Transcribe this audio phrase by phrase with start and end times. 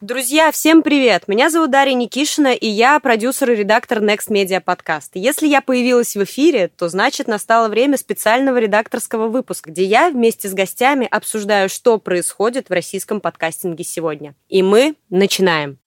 [0.00, 1.28] Друзья, всем привет!
[1.28, 5.10] Меня зовут Дарья Никишина, и я продюсер и редактор Next Media Podcast.
[5.12, 10.48] Если я появилась в эфире, то значит настало время специального редакторского выпуска, где я вместе
[10.48, 14.34] с гостями обсуждаю, что происходит в российском подкастинге сегодня.
[14.48, 15.79] И мы начинаем.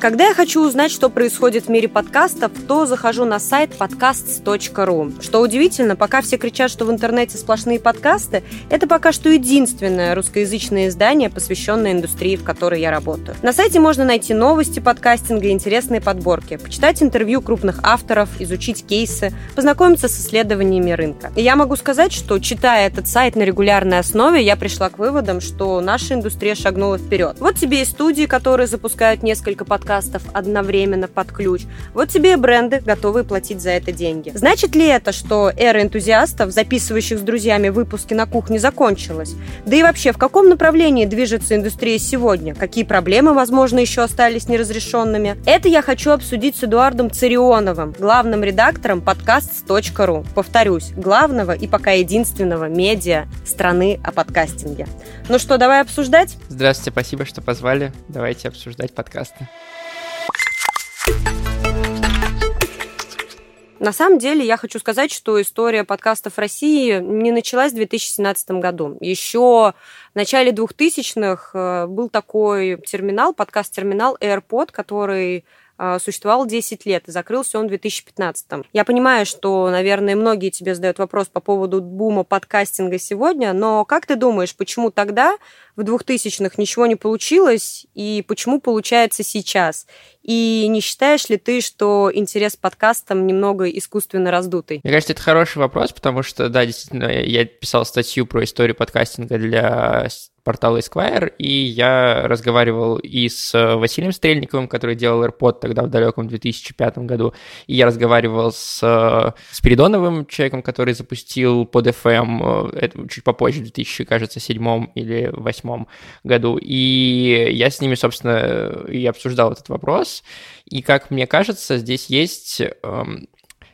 [0.00, 5.20] Когда я хочу узнать, что происходит в мире подкастов, то захожу на сайт podcasts.ru.
[5.20, 10.86] Что удивительно, пока все кричат, что в интернете сплошные подкасты, это пока что единственное русскоязычное
[10.86, 13.36] издание, посвященное индустрии, в которой я работаю.
[13.42, 20.06] На сайте можно найти новости подкастинга, интересные подборки, почитать интервью крупных авторов, изучить кейсы, познакомиться
[20.06, 21.32] с исследованиями рынка.
[21.34, 25.40] И я могу сказать, что читая этот сайт на регулярной основе, я пришла к выводам,
[25.40, 27.38] что наша индустрия шагнула вперед.
[27.40, 31.62] Вот тебе и студии, которые запускают несколько подкастов, подкастов одновременно под ключ.
[31.94, 34.30] Вот тебе и бренды, готовые платить за это деньги.
[34.34, 39.34] Значит ли это, что эра энтузиастов, записывающих с друзьями выпуски на кухне, закончилась?
[39.64, 42.54] Да и вообще, в каком направлении движется индустрия сегодня?
[42.54, 45.38] Какие проблемы, возможно, еще остались неразрешенными?
[45.46, 50.26] Это я хочу обсудить с Эдуардом Царионовым, главным редактором подкаст.ру.
[50.34, 54.86] Повторюсь, главного и пока единственного медиа страны о подкастинге.
[55.30, 56.36] Ну что, давай обсуждать?
[56.50, 57.92] Здравствуйте, спасибо, что позвали.
[58.08, 59.48] Давайте обсуждать подкасты.
[63.80, 68.96] На самом деле, я хочу сказать, что история подкастов России не началась в 2017 году.
[69.00, 69.74] Еще в
[70.14, 75.44] начале 2000-х э, был такой терминал, подкаст-терминал AirPod, который
[76.00, 78.46] существовал 10 лет, и закрылся он в 2015.
[78.72, 84.06] Я понимаю, что, наверное, многие тебе задают вопрос по поводу бума подкастинга сегодня, но как
[84.06, 85.36] ты думаешь, почему тогда
[85.76, 89.86] в 2000-х ничего не получилось, и почему получается сейчас?
[90.22, 94.80] И не считаешь ли ты, что интерес к подкастам немного искусственно раздутый?
[94.82, 99.38] Мне кажется, это хороший вопрос, потому что, да, действительно, я писал статью про историю подкастинга
[99.38, 100.08] для
[100.48, 106.26] портала Esquire, и я разговаривал и с Василием Стрельниковым, который делал AirPod тогда в далеком
[106.26, 107.34] 2005 году,
[107.66, 114.04] и я разговаривал с Спиридоновым, человеком, который запустил под FM, это чуть попозже, в 2000,
[114.04, 115.86] кажется, седьмом или восьмом
[116.24, 120.24] году, и я с ними, собственно, и обсуждал этот вопрос,
[120.64, 123.28] и, как мне кажется, здесь есть эм,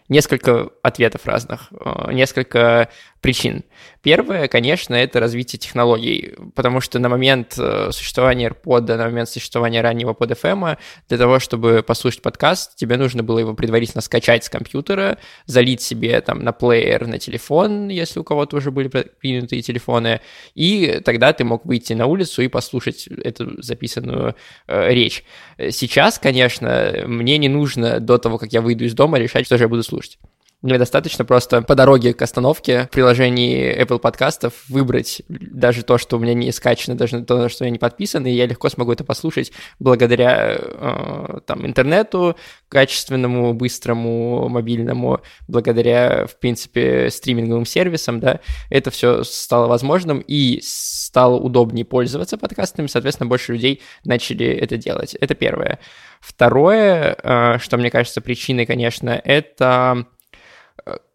[0.09, 3.65] несколько ответов разных, э, несколько причин.
[4.03, 9.81] Первое, конечно, это развитие технологий, потому что на момент э, существования AirPod, на момент существования
[9.81, 10.77] раннего под FM,
[11.09, 15.17] для того, чтобы послушать подкаст, тебе нужно было его предварительно скачать с компьютера,
[15.47, 20.21] залить себе там на плеер на телефон, если у кого-то уже были принятые телефоны,
[20.55, 24.37] и тогда ты мог выйти на улицу и послушать эту записанную
[24.67, 25.25] э, речь.
[25.71, 29.65] Сейчас, конечно, мне не нужно до того, как я выйду из дома, решать, что же
[29.65, 30.19] я буду слушать слушать.
[30.65, 36.17] Мне достаточно просто по дороге к остановке в приложении Apple подкастов выбрать даже то, что
[36.17, 39.05] у меня не скачано, даже то, что я не подписан, и я легко смогу это
[39.05, 42.37] послушать благодаря э, там, интернету,
[42.71, 51.37] качественному, быстрому, мобильному, благодаря, в принципе, стриминговым сервисам, да, это все стало возможным и стало
[51.37, 55.15] удобнее пользоваться подкастами, соответственно, больше людей начали это делать.
[55.17, 55.79] Это первое.
[56.23, 60.07] Второе, э, что мне кажется причиной, конечно, это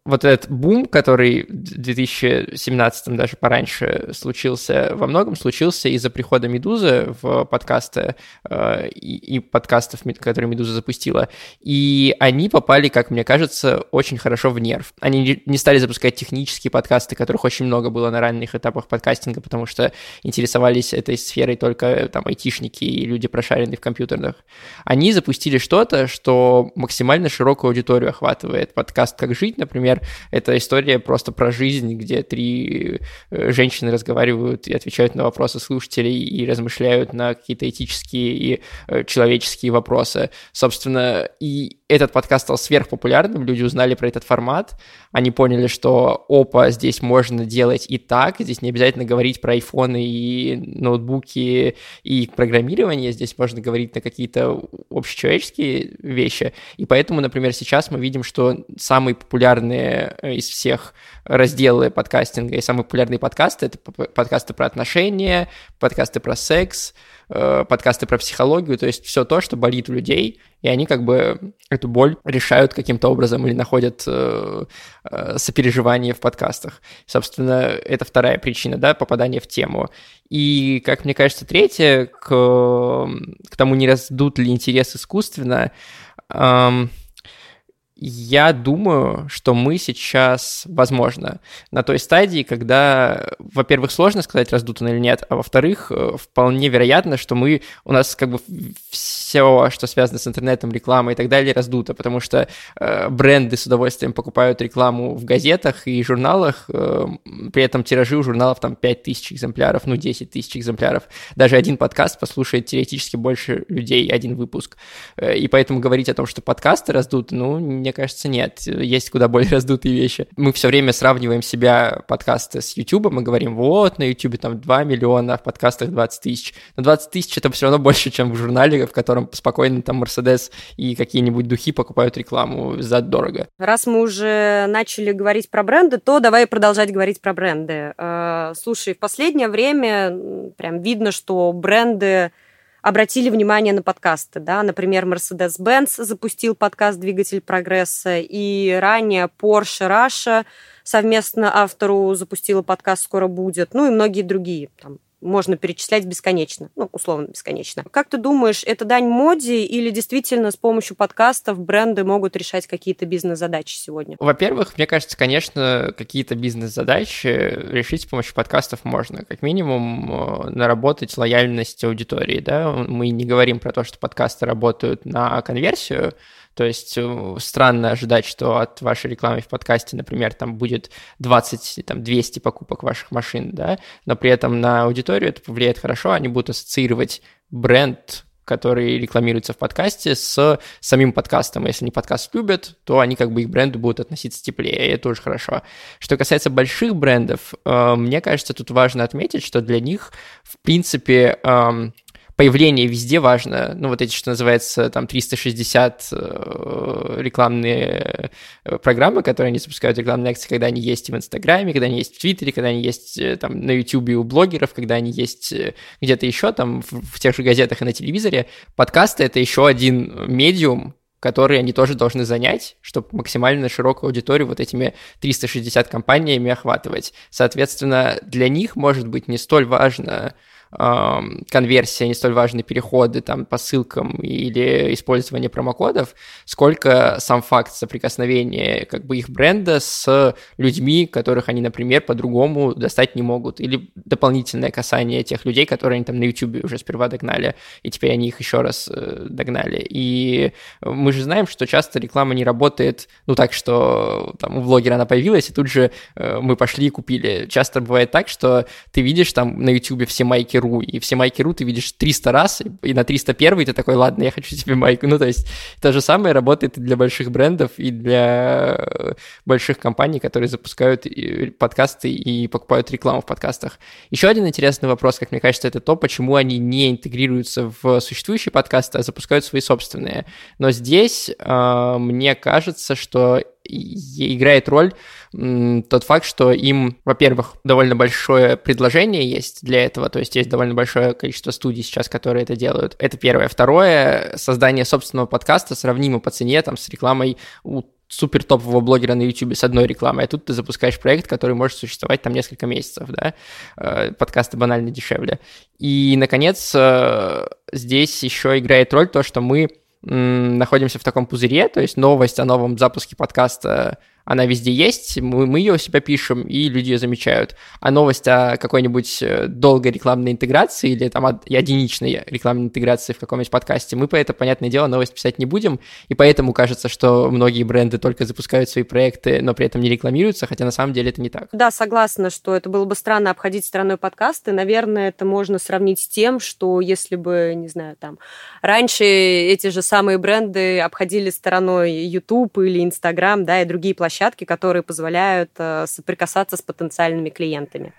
[0.06, 7.14] вот этот бум, который в 2017 даже пораньше случился, во многом случился из-за прихода Медузы
[7.20, 8.14] в подкасты
[8.48, 11.28] э, и, и подкастов, которые Медуза запустила.
[11.60, 14.94] И они попали, как мне кажется, очень хорошо в нерв.
[15.00, 19.66] Они не стали запускать технические подкасты, которых очень много было на ранних этапах подкастинга, потому
[19.66, 24.36] что интересовались этой сферой только там айтишники и люди, прошаренные в компьютерных.
[24.86, 28.72] Они запустили что-то, что максимально широкую аудиторию охватывает.
[28.72, 29.89] Подкаст «Как жить», например,
[30.30, 36.22] это история просто про жизнь, где три э, женщины разговаривают и отвечают на вопросы слушателей
[36.22, 40.30] и размышляют на какие-то этические и э, человеческие вопросы.
[40.52, 44.80] Собственно, и этот подкаст стал сверхпопулярным, люди узнали про этот формат,
[45.10, 50.06] они поняли, что опа, здесь можно делать и так, здесь не обязательно говорить про айфоны
[50.06, 57.90] и ноутбуки и программирование, здесь можно говорить на какие-то общечеловеческие вещи, и поэтому, например, сейчас
[57.90, 60.94] мы видим, что самые популярные э, из всех
[61.24, 65.48] разделы подкастинга и самые популярные подкасты— это подкасты про отношения,
[65.78, 66.94] подкасты про секс,
[67.32, 71.04] Э, подкасты про психологию, то есть все то, что болит у людей, и они как
[71.04, 74.64] бы эту боль решают каким-то образом или находят э,
[75.36, 76.82] сопереживание в подкастах.
[77.06, 79.90] Собственно, это вторая причина, да, попадания в тему.
[80.28, 85.70] И, как мне кажется, третья, к, к тому, не раздут ли интерес искусственно,
[88.02, 94.98] Я думаю, что мы сейчас, возможно, на той стадии, когда, во-первых, сложно сказать, раздуто или
[94.98, 98.38] нет, а во-вторых, э, вполне вероятно, что мы, у нас как бы
[98.88, 102.48] все, что связано с интернетом, рекламой и так далее, раздуто, потому что
[102.80, 107.04] э, бренды с удовольствием покупают рекламу в газетах и журналах, э,
[107.52, 111.02] при этом тиражи у журналов там 5 тысяч экземпляров, ну 10 тысяч экземпляров.
[111.36, 114.78] Даже один подкаст послушает теоретически больше людей, один выпуск.
[115.18, 117.58] Э, и поэтому говорить о том, что подкасты раздуты, ну,
[117.90, 118.60] мне кажется, нет.
[118.66, 120.28] Есть куда более раздутые вещи.
[120.36, 124.84] Мы все время сравниваем себя, подкасты, с YouTube, мы говорим, вот, на YouTube там 2
[124.84, 126.54] миллиона, а в подкастах 20 тысяч.
[126.76, 130.52] Но 20 тысяч это все равно больше, чем в журнале, в котором спокойно там Mercedes
[130.76, 133.48] и какие-нибудь духи покупают рекламу за дорого.
[133.58, 137.92] Раз мы уже начали говорить про бренды, то давай продолжать говорить про бренды.
[137.98, 142.30] Э, слушай, в последнее время прям видно, что бренды
[142.82, 144.40] обратили внимание на подкасты.
[144.40, 144.62] Да?
[144.62, 150.44] Например, Mercedes-Benz запустил подкаст «Двигатель прогресса», и ранее Porsche Russia
[150.82, 154.70] совместно автору запустила подкаст «Скоро будет», ну и многие другие.
[154.80, 157.84] Там, можно перечислять бесконечно, ну, условно бесконечно.
[157.90, 163.06] Как ты думаешь, это дань моде или действительно с помощью подкастов бренды могут решать какие-то
[163.06, 164.16] бизнес-задачи сегодня?
[164.18, 169.24] Во-первых, мне кажется, конечно, какие-то бизнес-задачи решить с помощью подкастов можно.
[169.24, 172.72] Как минимум, э, наработать лояльность аудитории, да.
[172.72, 176.14] Мы не говорим про то, что подкасты работают на конверсию,
[176.60, 181.86] то есть э, странно ожидать, что от вашей рекламы в подкасте, например, там будет 20,
[181.86, 186.28] там 200 покупок ваших машин, да, но при этом на аудиторию это повлияет хорошо, они
[186.28, 191.66] будут ассоциировать бренд который рекламируется в подкасте, с самим подкастом.
[191.66, 195.04] Если они подкаст любят, то они как бы их бренду будут относиться теплее, и это
[195.04, 195.62] тоже хорошо.
[196.00, 200.12] Что касается больших брендов, э, мне кажется, тут важно отметить, что для них,
[200.42, 201.94] в принципе, эм,
[202.40, 203.74] появление везде важно.
[203.76, 208.30] Ну, вот эти, что называется, там 360 э, рекламные
[208.64, 212.16] э, программы, которые они запускают, рекламные акции, когда они есть в Инстаграме, когда они есть
[212.16, 215.52] в Твиттере, когда они есть э, там на Ютубе у блогеров, когда они есть
[216.00, 218.46] где-то еще, там в, в тех же газетах и на телевизоре.
[218.74, 224.60] Подкасты— это еще один медиум, который они тоже должны занять, чтобы максимально широкую аудиторию вот
[224.60, 227.12] этими 360 компаниями охватывать.
[227.28, 230.34] Соответственно, для них может быть не столь важно
[230.70, 236.14] конверсия, не столь важны переходы там по ссылкам или использование промокодов,
[236.44, 243.16] сколько сам факт соприкосновения как бы их бренда с людьми, которых они, например, по-другому достать
[243.16, 247.56] не могут, или дополнительное касание тех людей, которые они там на YouTube уже сперва догнали,
[247.82, 249.84] и теперь они их еще раз э, догнали.
[249.88, 250.52] И
[250.82, 255.06] мы же знаем, что часто реклама не работает, ну так, что там у блогера она
[255.06, 257.46] появилась, и тут же э, мы пошли и купили.
[257.48, 261.54] Часто бывает так, что ты видишь там на YouTube все майки майки.ру, и все майки.ру
[261.54, 265.06] ты видишь 300 раз, и на 301 ты такой, ладно, я хочу себе майку.
[265.06, 265.46] Ну, то есть
[265.80, 269.12] то же самое работает и для больших брендов, и для э,
[269.46, 271.06] больших компаний, которые запускают
[271.58, 273.78] подкасты и покупают рекламу в подкастах.
[274.10, 278.52] Еще один интересный вопрос, как мне кажется, это то, почему они не интегрируются в существующие
[278.52, 280.26] подкасты, а запускают свои собственные.
[280.58, 284.92] Но здесь э, мне кажется, что играет роль
[285.32, 290.74] тот факт, что им, во-первых, довольно большое предложение есть для этого, то есть есть довольно
[290.74, 292.96] большое количество студий сейчас, которые это делают.
[292.98, 293.48] Это первое.
[293.48, 299.22] Второе, создание собственного подкаста сравнимо по цене там, с рекламой у супер топового блогера на
[299.22, 303.08] YouTube с одной рекламой, а тут ты запускаешь проект, который может существовать там несколько месяцев,
[303.08, 303.34] да,
[303.76, 305.38] э, подкасты банально дешевле.
[305.78, 309.68] И, наконец, э, здесь еще играет роль то, что мы
[310.02, 313.98] находимся в таком пузыре, то есть новость о новом запуске подкаста
[314.30, 317.56] она везде есть, мы, мы ее у себя пишем, и люди ее замечают.
[317.80, 323.50] А новость о какой-нибудь э, долгой рекламной интеграции или там единичной рекламной интеграции в каком-нибудь
[323.50, 327.64] подкасте, мы по это, понятное дело, новость писать не будем, и поэтому кажется, что многие
[327.64, 331.20] бренды только запускают свои проекты, но при этом не рекламируются, хотя на самом деле это
[331.20, 331.48] не так.
[331.50, 334.52] Да, согласна, что это было бы странно обходить стороной подкасты.
[334.52, 338.20] Наверное, это можно сравнить с тем, что если бы, не знаю, там,
[338.62, 344.44] раньше эти же самые бренды обходили стороной YouTube или Instagram, да, и другие площадки, площадки,
[344.44, 347.92] которые позволяют э, соприкасаться с потенциальными клиентами.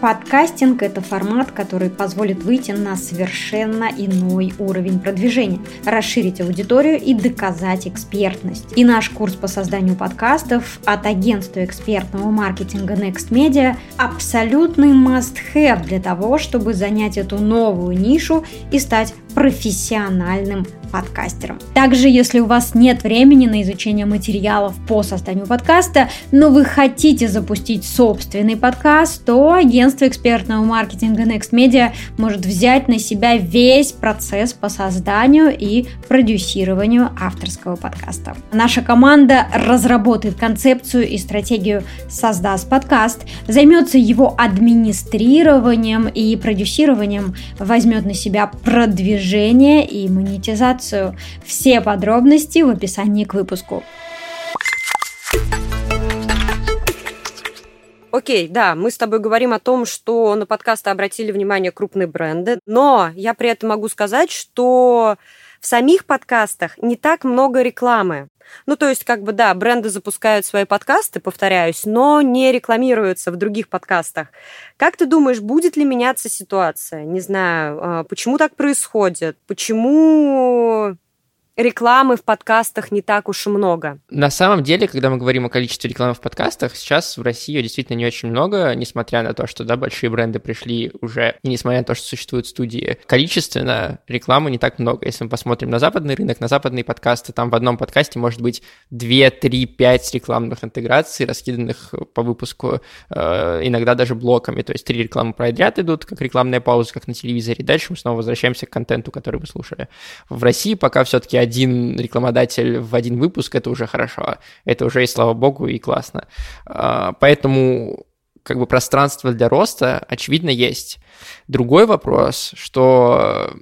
[0.00, 7.86] Подкастинг– это формат, который позволит выйти на совершенно иной уровень продвижения, расширить аудиторию и доказать
[7.86, 8.76] экспертность.
[8.76, 16.00] И наш курс по созданию подкастов от агентства экспертного маркетинга Next Media– абсолютный must-have для
[16.00, 21.58] того, чтобы занять эту новую нишу и стать профессиональным подкастером.
[21.74, 27.26] Также, если у вас нет времени на изучение материалов по созданию подкаста, но вы хотите
[27.26, 34.52] запустить собственный подкаст, то агентство экспертного маркетинга Next Media может взять на себя весь процесс
[34.52, 38.36] по созданию и продюсированию авторского подкаста.
[38.52, 48.14] Наша команда разработает концепцию и стратегию «Создаст подкаст», займется его администрированием и продюсированием, возьмет на
[48.14, 49.23] себя продвижение
[49.84, 51.16] и монетизацию.
[51.44, 53.82] Все подробности в описании к выпуску.
[58.10, 62.60] Окей, да, мы с тобой говорим о том, что на подкасты обратили внимание крупные бренды,
[62.64, 65.16] но я при этом могу сказать, что
[65.64, 68.28] в самих подкастах не так много рекламы.
[68.66, 73.36] Ну, то есть, как бы, да, бренды запускают свои подкасты, повторяюсь, но не рекламируются в
[73.36, 74.28] других подкастах.
[74.76, 77.04] Как ты думаешь, будет ли меняться ситуация?
[77.04, 79.38] Не знаю, а, почему так происходит?
[79.46, 80.98] Почему
[81.56, 83.98] рекламы в подкастах не так уж и много.
[84.10, 87.96] На самом деле, когда мы говорим о количестве рекламы в подкастах, сейчас в России действительно
[87.96, 91.84] не очень много, несмотря на то, что да, большие бренды пришли уже, и несмотря на
[91.84, 92.98] то, что существуют студии.
[93.06, 95.06] Количественно рекламы не так много.
[95.06, 98.62] Если мы посмотрим на западный рынок, на западные подкасты, там в одном подкасте может быть
[98.90, 102.80] 2, 3, 5 рекламных интеграций, раскиданных по выпуску,
[103.10, 104.62] э, иногда даже блоками.
[104.62, 107.64] То есть три рекламы подряд идут, как рекламная пауза, как на телевизоре.
[107.64, 109.88] Дальше мы снова возвращаемся к контенту, который мы слушали.
[110.28, 114.36] В России пока все-таки один рекламодатель в один выпуск, это уже хорошо.
[114.64, 116.26] Это уже и слава богу, и классно.
[116.66, 118.06] А, поэтому
[118.44, 120.98] как бы пространство для роста, очевидно, есть.
[121.48, 123.54] Другой вопрос, что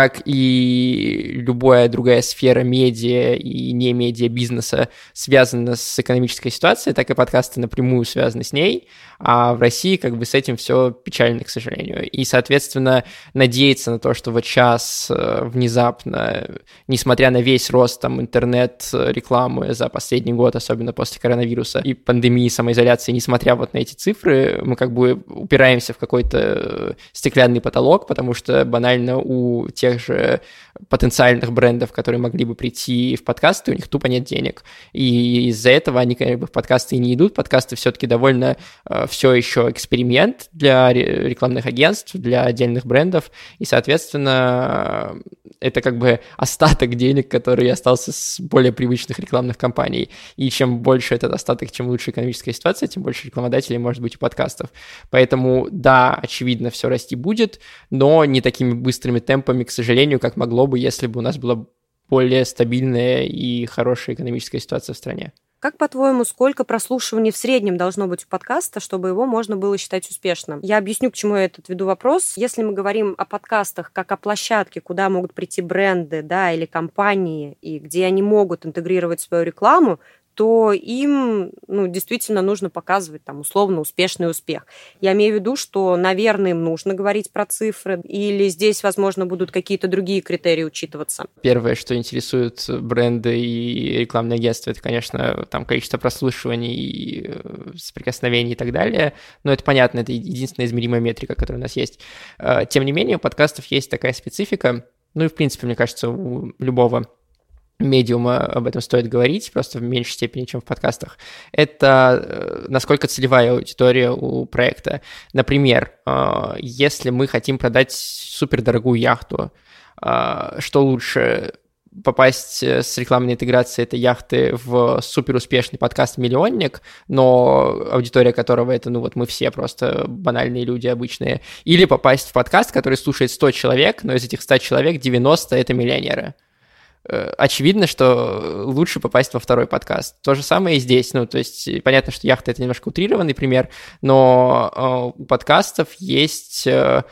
[0.00, 7.10] как и любая другая сфера медиа и не медиа бизнеса связана с экономической ситуацией, так
[7.10, 8.88] и подкасты напрямую связаны с ней,
[9.18, 12.08] а в России как бы с этим все печально, к сожалению.
[12.08, 13.04] И, соответственно,
[13.34, 16.48] надеяться на то, что вот сейчас э, внезапно,
[16.88, 23.12] несмотря на весь рост там интернет-рекламы за последний год, особенно после коронавируса и пандемии, самоизоляции,
[23.12, 28.32] несмотря вот на эти цифры, мы как бы упираемся в какой-то э, стеклянный потолок, потому
[28.32, 30.40] что банально у тех же
[30.88, 34.64] потенциальных брендов, которые могли бы прийти в подкасты, у них тупо нет денег.
[34.92, 37.34] И из-за этого они как бы в подкасты и не идут.
[37.34, 38.56] Подкасты все-таки довольно
[38.88, 43.30] э, все еще эксперимент для рекламных агентств, для отдельных брендов.
[43.58, 45.16] И, соответственно,
[45.60, 50.10] это как бы остаток денег, который остался с более привычных рекламных кампаний.
[50.36, 54.18] И чем больше этот остаток, чем лучше экономическая ситуация, тем больше рекламодателей может быть у
[54.18, 54.70] подкастов.
[55.10, 60.66] Поэтому, да, очевидно, все расти будет, но не такими быстрыми темпами, к сожалению, как могло
[60.66, 61.64] бы, если бы у нас была
[62.08, 65.32] более стабильная и хорошая экономическая ситуация в стране.
[65.60, 70.10] Как, по-твоему, сколько прослушиваний в среднем должно быть у подкаста, чтобы его можно было считать
[70.10, 70.58] успешным?
[70.62, 72.32] Я объясню, к чему я этот веду вопрос.
[72.36, 77.56] Если мы говорим о подкастах как о площадке, куда могут прийти бренды да, или компании,
[77.60, 80.00] и где они могут интегрировать свою рекламу,
[80.34, 84.66] то им ну, действительно нужно показывать там условно успешный успех.
[85.00, 89.50] Я имею в виду, что, наверное, им нужно говорить про цифры, или здесь, возможно, будут
[89.50, 91.26] какие-то другие критерии учитываться.
[91.42, 98.56] Первое, что интересует бренды и рекламные агентства, это, конечно, там количество прослушиваний, э, соприкосновений и
[98.56, 99.14] так далее.
[99.44, 102.00] Но это понятно, это единственная измеримая метрика, которая у нас есть.
[102.38, 106.08] Э, тем не менее, у подкастов есть такая специфика, ну и, в принципе, мне кажется,
[106.08, 107.06] у любого
[107.80, 111.18] медиума об этом стоит говорить, просто в меньшей степени, чем в подкастах,
[111.52, 115.00] это э, насколько целевая аудитория у проекта.
[115.32, 119.52] Например, э, если мы хотим продать супердорогую яхту,
[120.02, 121.54] э, что лучше,
[122.04, 129.00] попасть с рекламной интеграцией этой яхты в суперуспешный подкаст «Миллионник», но аудитория которого это, ну
[129.00, 134.04] вот мы все просто банальные люди обычные, или попасть в подкаст, который слушает 100 человек,
[134.04, 136.34] но из этих 100 человек 90— это миллионеры.
[137.08, 140.20] Э, очевидно, что лучше попасть во второй подкаст.
[140.22, 141.14] То же самое и здесь.
[141.14, 143.68] Ну, то есть понятно, что яхта— это немножко утрированный пример,
[144.02, 147.02] но э, у подкастов есть э,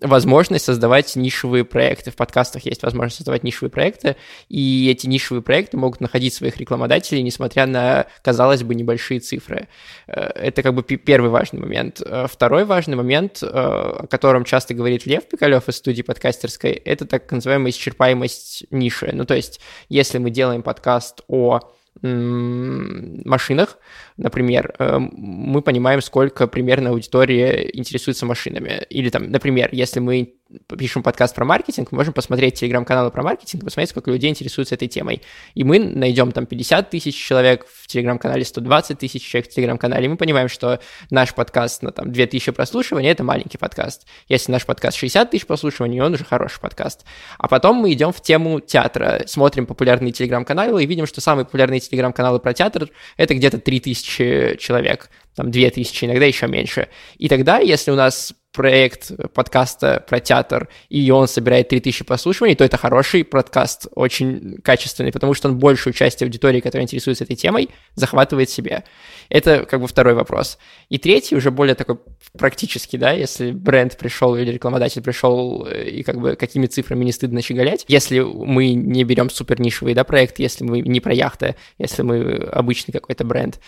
[0.00, 2.10] возможность создавать нишевые проекты.
[2.10, 4.16] В подкастах есть возможность создавать нишевые проекты,
[4.48, 9.68] и эти нишевые проекты могут находить своих рекламодателей, несмотря на, казалось бы, небольшие цифры.
[10.06, 12.02] Э, это как бы первый важный момент.
[12.04, 17.06] Э, второй важный момент, э, о котором часто говорит Лев Пикалев из студии подкастерской, это
[17.06, 19.10] так называемая исчерпаемость ниши.
[19.12, 21.60] Ну, то есть, если мы делаем подкаст о
[22.00, 23.78] машинах,
[24.16, 28.86] например, э, мы понимаем, сколько примерно аудитория интересуется машинами.
[28.88, 30.37] Или там, например, если мы
[30.78, 34.88] пишем подкаст про маркетинг, мы можем посмотреть телеграм-каналы про маркетинг, посмотреть, сколько людей интересуются этой
[34.88, 35.22] темой.
[35.54, 40.08] И мы найдем там 50 тысяч человек в телеграм-канале, 120 тысяч человек в телеграм-канале, и
[40.08, 44.06] мы понимаем, что наш подкаст на там 2000 прослушиваний— это маленький подкаст.
[44.28, 47.04] Если наш подкаст 60 тысяч прослушиваний, он уже хороший подкаст.
[47.38, 51.80] А потом мы идем в тему театра, смотрим популярные телеграм-каналы и видим, что самые популярные
[51.80, 52.88] телеграм-каналы про театр—
[53.18, 56.88] это где-то 3000 человек там 2000, иногда еще меньше.
[57.16, 62.64] И тогда, если у нас проект подкаста про театр, и он собирает 3000 прослушиваний, то
[62.64, 67.68] это хороший подкаст, очень качественный, потому что он большую часть аудитории, которая интересуется этой темой,
[67.94, 68.82] захватывает себе.
[69.28, 70.58] Это как бы второй вопрос.
[70.88, 72.00] И третий, уже более такой
[72.36, 77.12] практический, да, если бренд пришел или рекламодатель пришел, э, и как бы какими цифрами не
[77.12, 81.54] стыдно щеголять, если мы не берем супер нишевый, да, проект, если мы не про яхты,
[81.78, 83.60] если мы обычный какой-то бренд,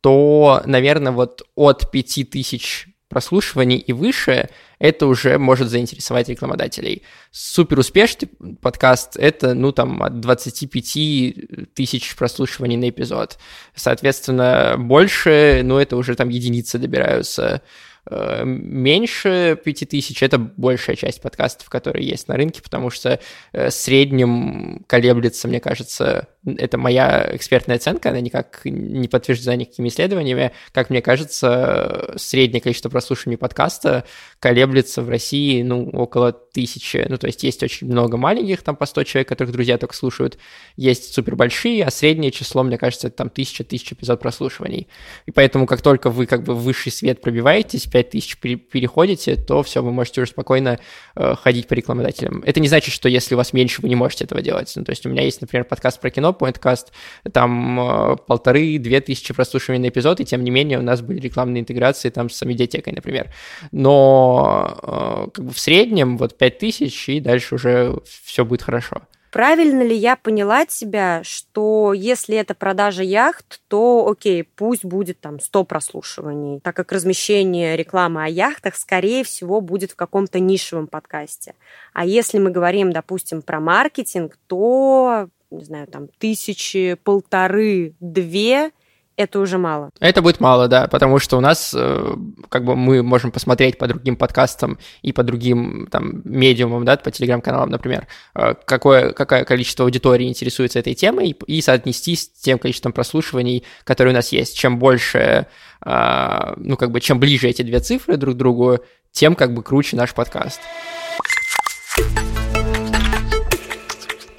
[0.00, 4.48] то, наверное, вот от 5000 прослушиваний и выше,
[4.78, 7.02] это уже может заинтересовать рекламодателей.
[7.30, 8.28] Супер успешный
[8.60, 13.38] подкаст— это, ну, там, от 25 тысяч прослушиваний на эпизод.
[13.74, 17.62] Соответственно, больше, ну, это уже там единицы добираются.
[18.10, 23.20] Э, меньше 5000— это большая часть подкастов, которые есть на рынке, потому что
[23.52, 29.88] э, в среднем колеблется, мне кажется, это моя экспертная оценка, она никак не подтверждена никакими
[29.88, 30.52] исследованиями.
[30.72, 34.04] Как мне кажется, среднее количество прослушиваний подкаста
[34.40, 37.04] колеблется в России, ну, около тысячи.
[37.08, 40.38] Ну, то есть есть очень много маленьких, там по 100 человек, которых друзья только слушают.
[40.76, 44.88] Есть супер большие, а среднее число, мне кажется, это там тысяча, тысяча эпизод прослушиваний.
[45.26, 49.82] И поэтому, как только вы как бы в высший свет пробиваетесь, 5000 переходите, то все,
[49.82, 50.78] вы можете уже спокойно
[51.16, 52.42] э, ходить по рекламодателям.
[52.44, 54.72] Это не значит, что если у вас меньше, вы не можете этого делать.
[54.76, 56.86] Ну, то есть у меня есть, например, подкаст про кино, PointCast,
[57.32, 61.60] там э, полторы-две тысячи прослушиваний на эпизод, и тем не менее у нас были рекламные
[61.60, 63.32] интеграции там с медиатекой, например.
[63.72, 69.02] Но э, как бы в среднем вот пять тысяч, и дальше уже все будет хорошо.
[69.30, 75.38] Правильно ли я поняла тебя, что если это продажа яхт, то окей, пусть будет там
[75.38, 81.54] 100 прослушиваний, так как размещение рекламы о яхтах, скорее всего, будет в каком-то нишевом подкасте.
[81.92, 88.70] А если мы говорим, допустим, про маркетинг, то не знаю, там тысячи, полторы, две,
[89.18, 89.90] это уже мало.
[89.98, 92.14] Это будет мало, да, потому что у нас, э,
[92.48, 97.10] как бы, мы можем посмотреть по другим подкастам и по другим, там, медиумам, да, по
[97.10, 102.92] телеграм-каналам, например, э, какое, какое количество аудитории интересуется этой темой и соотнести с тем количеством
[102.92, 104.56] прослушиваний, которые у нас есть.
[104.56, 105.48] Чем больше,
[105.84, 108.78] э, ну, как бы, чем ближе эти две цифры друг к другу,
[109.10, 110.60] тем, как бы, круче наш подкаст.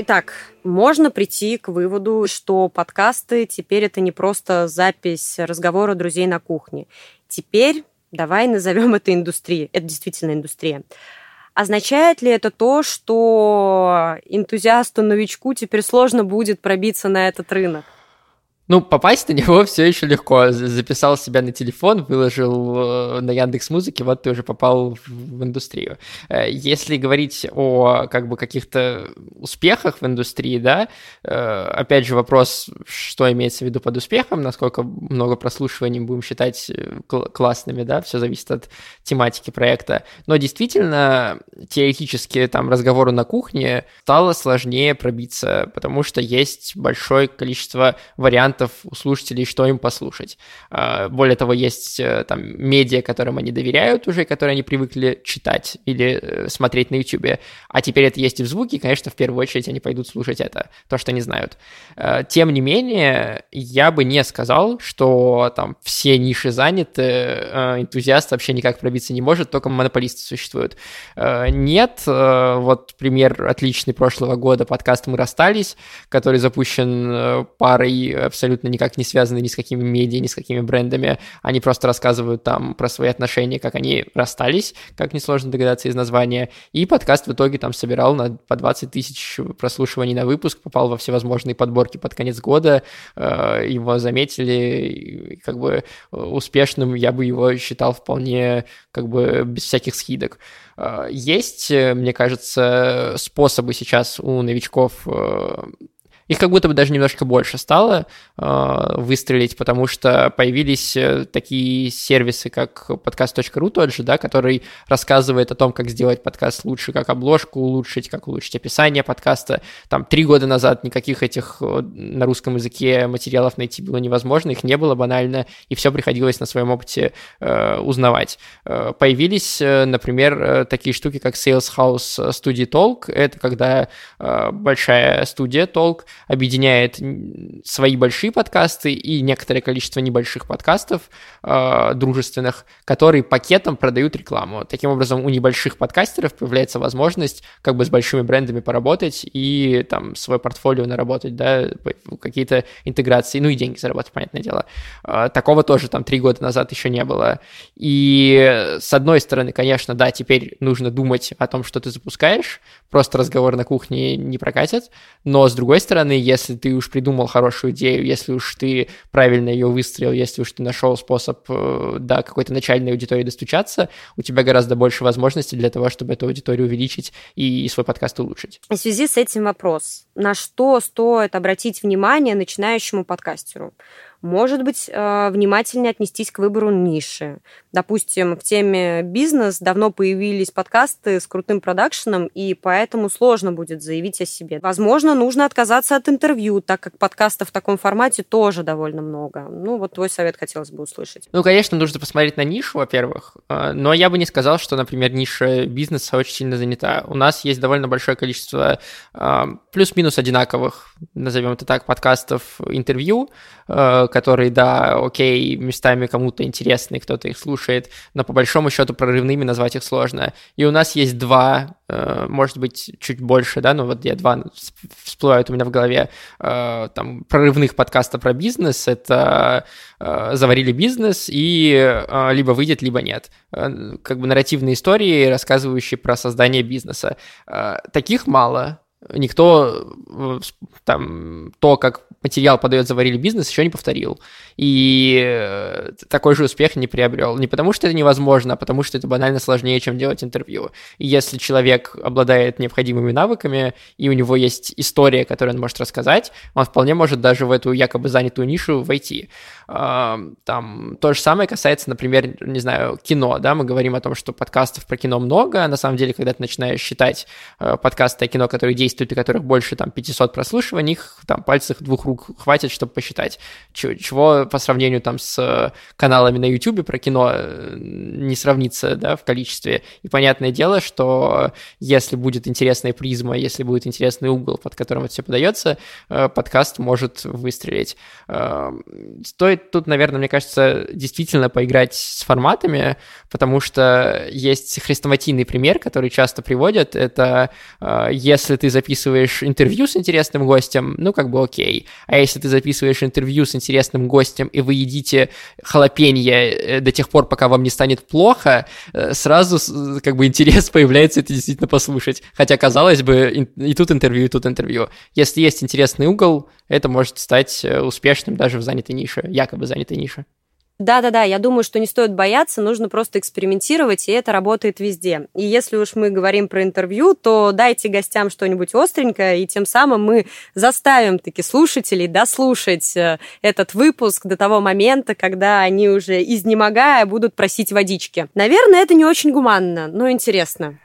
[0.10, 6.40] Итак, можно прийти к выводу, что подкасты теперь это не просто запись разговора друзей на
[6.40, 6.88] кухне.
[7.28, 9.70] Теперь давай назовем это индустрией.
[9.72, 10.82] Это действительно индустрия.
[11.54, 17.86] Означает ли это то, что энтузиасту-новичку теперь сложно будет пробиться на этот рынок?
[18.70, 20.52] Ну, попасть на него все еще легко.
[20.52, 25.98] Записал себя на телефон, выложил э, на Яндекс Музыке, вот ты уже попал в индустрию.
[26.30, 30.88] Э, если говорить о как бы каких-то успехах в индустрии, да,
[31.24, 36.72] э, опять же вопрос, что имеется в виду под успехом, насколько много прослушиваний будем считать
[37.08, 38.70] классными, да, все зависит от
[39.02, 40.04] тематики проекта.
[40.28, 47.96] Но действительно, теоретически там разговору на кухне стало сложнее пробиться, потому что есть большое количество
[48.16, 50.38] вариантов вариантов у слушателей, что им послушать.
[50.70, 55.78] А, более того, есть э, там медиа, которым они доверяют уже, которые они привыкли читать
[55.86, 57.40] или э, смотреть на YouTube.
[57.70, 60.42] А теперь это есть и в звуке, и, конечно, в первую очередь они пойдут слушать
[60.42, 61.58] это, то, что они знают.
[61.96, 68.32] А, тем не менее, я бы не сказал, что там все ниши заняты, э, энтузиаст
[68.32, 70.78] вообще никак пробиться не может, только монополисты существуют.
[71.16, 75.78] Нет, вот пример отличный прошлого года, подкаст «Мы расстались»,
[76.10, 80.62] который запущен парой абсолютно абсолютно никак не связаны ни с какими медиа, ни с какими
[80.62, 81.20] брендами.
[81.44, 86.50] Они просто рассказывают там про свои отношения, как они расстались, как несложно догадаться из названия.
[86.74, 90.98] И подкаст в итоге там собирал на, по 20 тысяч прослушиваний на выпуск, попал во
[90.98, 92.82] всевозможные подборки под конец года.
[93.16, 99.94] Э, его заметили, как бы успешным я бы его считал вполне как бы без всяких
[99.94, 100.40] скидок.
[100.76, 105.64] Э, есть, мне кажется, способы сейчас у новичков э,
[106.30, 108.06] Их как будто бы даже немножко больше стало
[108.38, 115.52] э, выстрелить, потому что появились э, такие сервисы, как подкаст.ру тот же, да, который рассказывает
[115.52, 119.62] о том, как сделать подкаст лучше, как обложку улучшить, как улучшить описание подкаста.
[119.90, 124.64] Там три года назад никаких этих э, на русском языке материалов найти было невозможно, их
[124.64, 128.38] не было банально, и все приходилось на своем опыте э, узнавать.
[128.66, 133.12] Э, появились, э, например, такие штуки, как Sales House Studio Talk.
[133.12, 133.90] Это когда
[134.20, 137.00] э, большая студия Talk объединяет
[137.64, 141.10] свои большие подкасты и некоторое количество небольших подкастов
[141.44, 144.66] э, дружественных, которые пакетом продают рекламу.
[144.66, 150.16] Таким образом, у небольших подкастеров появляется возможность как бы с большими брендами поработать и там
[150.16, 151.68] свое портфолио наработать, да,
[152.22, 154.66] какие-то интеграции, ну и деньги заработать, понятное дело.
[155.04, 157.40] Э, такого тоже там три года назад еще не было.
[157.76, 163.18] И с одной стороны, конечно, да, теперь нужно думать о том, что ты запускаешь, просто
[163.18, 164.92] разговор на кухне не прокатит,
[165.24, 169.68] но с другой стороны, если ты уж придумал хорошую идею, если уж ты правильно ее
[169.68, 174.76] выстрелил, если уж ты нашел способ э, до какой-то начальной аудитории достучаться, у тебя гораздо
[174.76, 178.62] больше возможностей для того, чтобы эту аудиторию увеличить и свой подкаст улучшить.
[178.70, 180.06] В связи с этим вопрос.
[180.16, 183.74] На что стоит обратить внимание начинающему подкастеру?
[184.22, 187.38] Может быть, э, внимательнее отнестись к выбору ниши.
[187.72, 194.20] Допустим, в теме бизнес давно появились подкасты с крутым продакшеном, и поэтому сложно будет заявить
[194.20, 194.60] о себе.
[194.62, 199.48] Возможно, нужно отказаться от интервью, так как подкастов в таком формате тоже довольно много.
[199.50, 201.30] Ну, вот твой совет хотелось бы услышать.
[201.32, 205.14] Ну, конечно, нужно посмотреть на нишу, во-первых, э, но я бы не сказал, что, например,
[205.14, 207.06] ниша бизнеса очень сильно занята.
[207.08, 208.80] У нас есть довольно большое количество
[209.14, 213.30] э, плюс-минус одинаковых, назовем это так, подкастов, интервью,
[214.12, 219.76] которые, да, окей, местами кому-то интересны, кто-то их слушает, но по большому счету прорывными назвать
[219.76, 220.34] их сложно.
[220.56, 224.44] И у нас есть два, э, может быть, чуть больше, да, ну вот я два
[225.04, 229.66] всплывают у меня в голове, э, там, прорывных подкаста про бизнес, это
[230.00, 233.32] э, «Заварили бизнес» и «Либо выйдет, либо нет».
[233.52, 237.18] Как бы нарративные истории, рассказывающие про создание бизнеса.
[237.92, 238.80] Таких мало,
[239.14, 239.94] никто
[240.84, 244.20] там то, как материал подает «Заварили бизнес», еще не повторил.
[244.58, 247.38] И э, такой же успех не приобрел.
[247.38, 250.72] Не потому, что это невозможно, а потому, что это банально сложнее, чем делать интервью.
[250.98, 256.34] И если человек обладает необходимыми навыками, и у него есть история, которую он может рассказать,
[256.56, 259.30] он вполне может даже в эту якобы занятую нишу войти.
[259.68, 264.34] Там то же самое касается, например, не знаю, кино, да, мы говорим о том, что
[264.34, 267.28] подкастов про кино много, а на самом деле, когда ты начинаешь считать
[267.60, 271.78] э, подкасты о кино, которые действуют и которых больше там 500 прослушиваний, их там пальцев
[271.80, 273.40] двух рук хватит, чтобы посчитать,
[273.74, 279.24] чего по сравнению там с каналами на YouTube про кино э, не сравнится, да, в
[279.24, 279.84] количестве.
[280.04, 285.14] И понятное дело, что если будет интересная призма, если будет интересный угол, под которым это
[285.14, 285.78] все подается,
[286.10, 287.98] э, подкаст может выстрелить.
[289.24, 292.98] Стоит тут, наверное, мне кажется, действительно поиграть с форматами,
[293.30, 296.96] потому что есть хрестоматийный пример, который часто приводят.
[296.96, 297.50] Это
[297.82, 301.86] э, если ты записываешь интервью с интересным гостем, ну, как бы окей.
[302.08, 305.30] А если ты записываешь интервью с интересным гостем, и вы едите
[305.64, 309.58] халапенье э, до тех пор, пока вам не станет плохо, э, сразу
[310.02, 312.24] как бы интерес появляется это действительно послушать.
[312.34, 314.90] Хотя, казалось бы, и тут интервью, и тут интервью.
[315.14, 319.98] Если есть интересный угол, это может стать э, успешным даже в занятой нише, якобы занятой
[319.98, 320.26] нише.
[320.80, 325.28] Да-да-да, я думаю, что не стоит бояться, нужно просто экспериментировать, и это работает везде.
[325.36, 330.02] И если уж мы говорим про интервью, то дайте гостям что-нибудь остренькое, и тем самым
[330.02, 337.06] мы заставим таки слушателей дослушать э, этот выпуск до того момента, когда они уже изнемогая
[337.06, 338.28] будут просить водички.
[338.34, 340.80] Наверное, это не очень гуманно, но интересно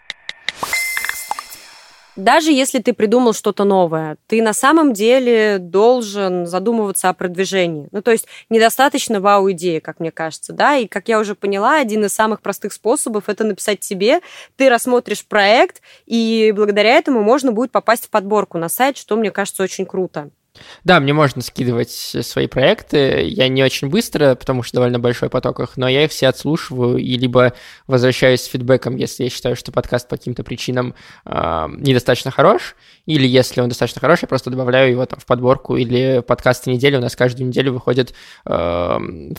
[2.16, 7.88] даже если ты придумал что-то новое, ты на самом деле должен задумываться о продвижении.
[7.90, 12.04] Ну, то есть недостаточно вау-идеи, как мне кажется, да, и, как я уже поняла, один
[12.04, 14.20] из самых простых способов– это написать тебе,
[14.56, 19.30] ты рассмотришь проект, и благодаря этому можно будет попасть в подборку на сайт, что, мне
[19.30, 20.30] кажется, очень круто.
[20.84, 23.22] Да, мне можно скидывать свои проекты.
[23.26, 26.98] Я не очень быстро, потому что довольно большой поток их, но я их все отслушиваю
[26.98, 27.54] и либо
[27.86, 33.26] возвращаюсь с фидбэком, если я считаю, что подкаст по каким-то причинам э, недостаточно хорош, или
[33.26, 36.96] если он достаточно хороший, я просто добавляю его там в подборку, или подкасты недели.
[36.96, 38.14] У нас каждую неделю выходит
[38.44, 38.98] э,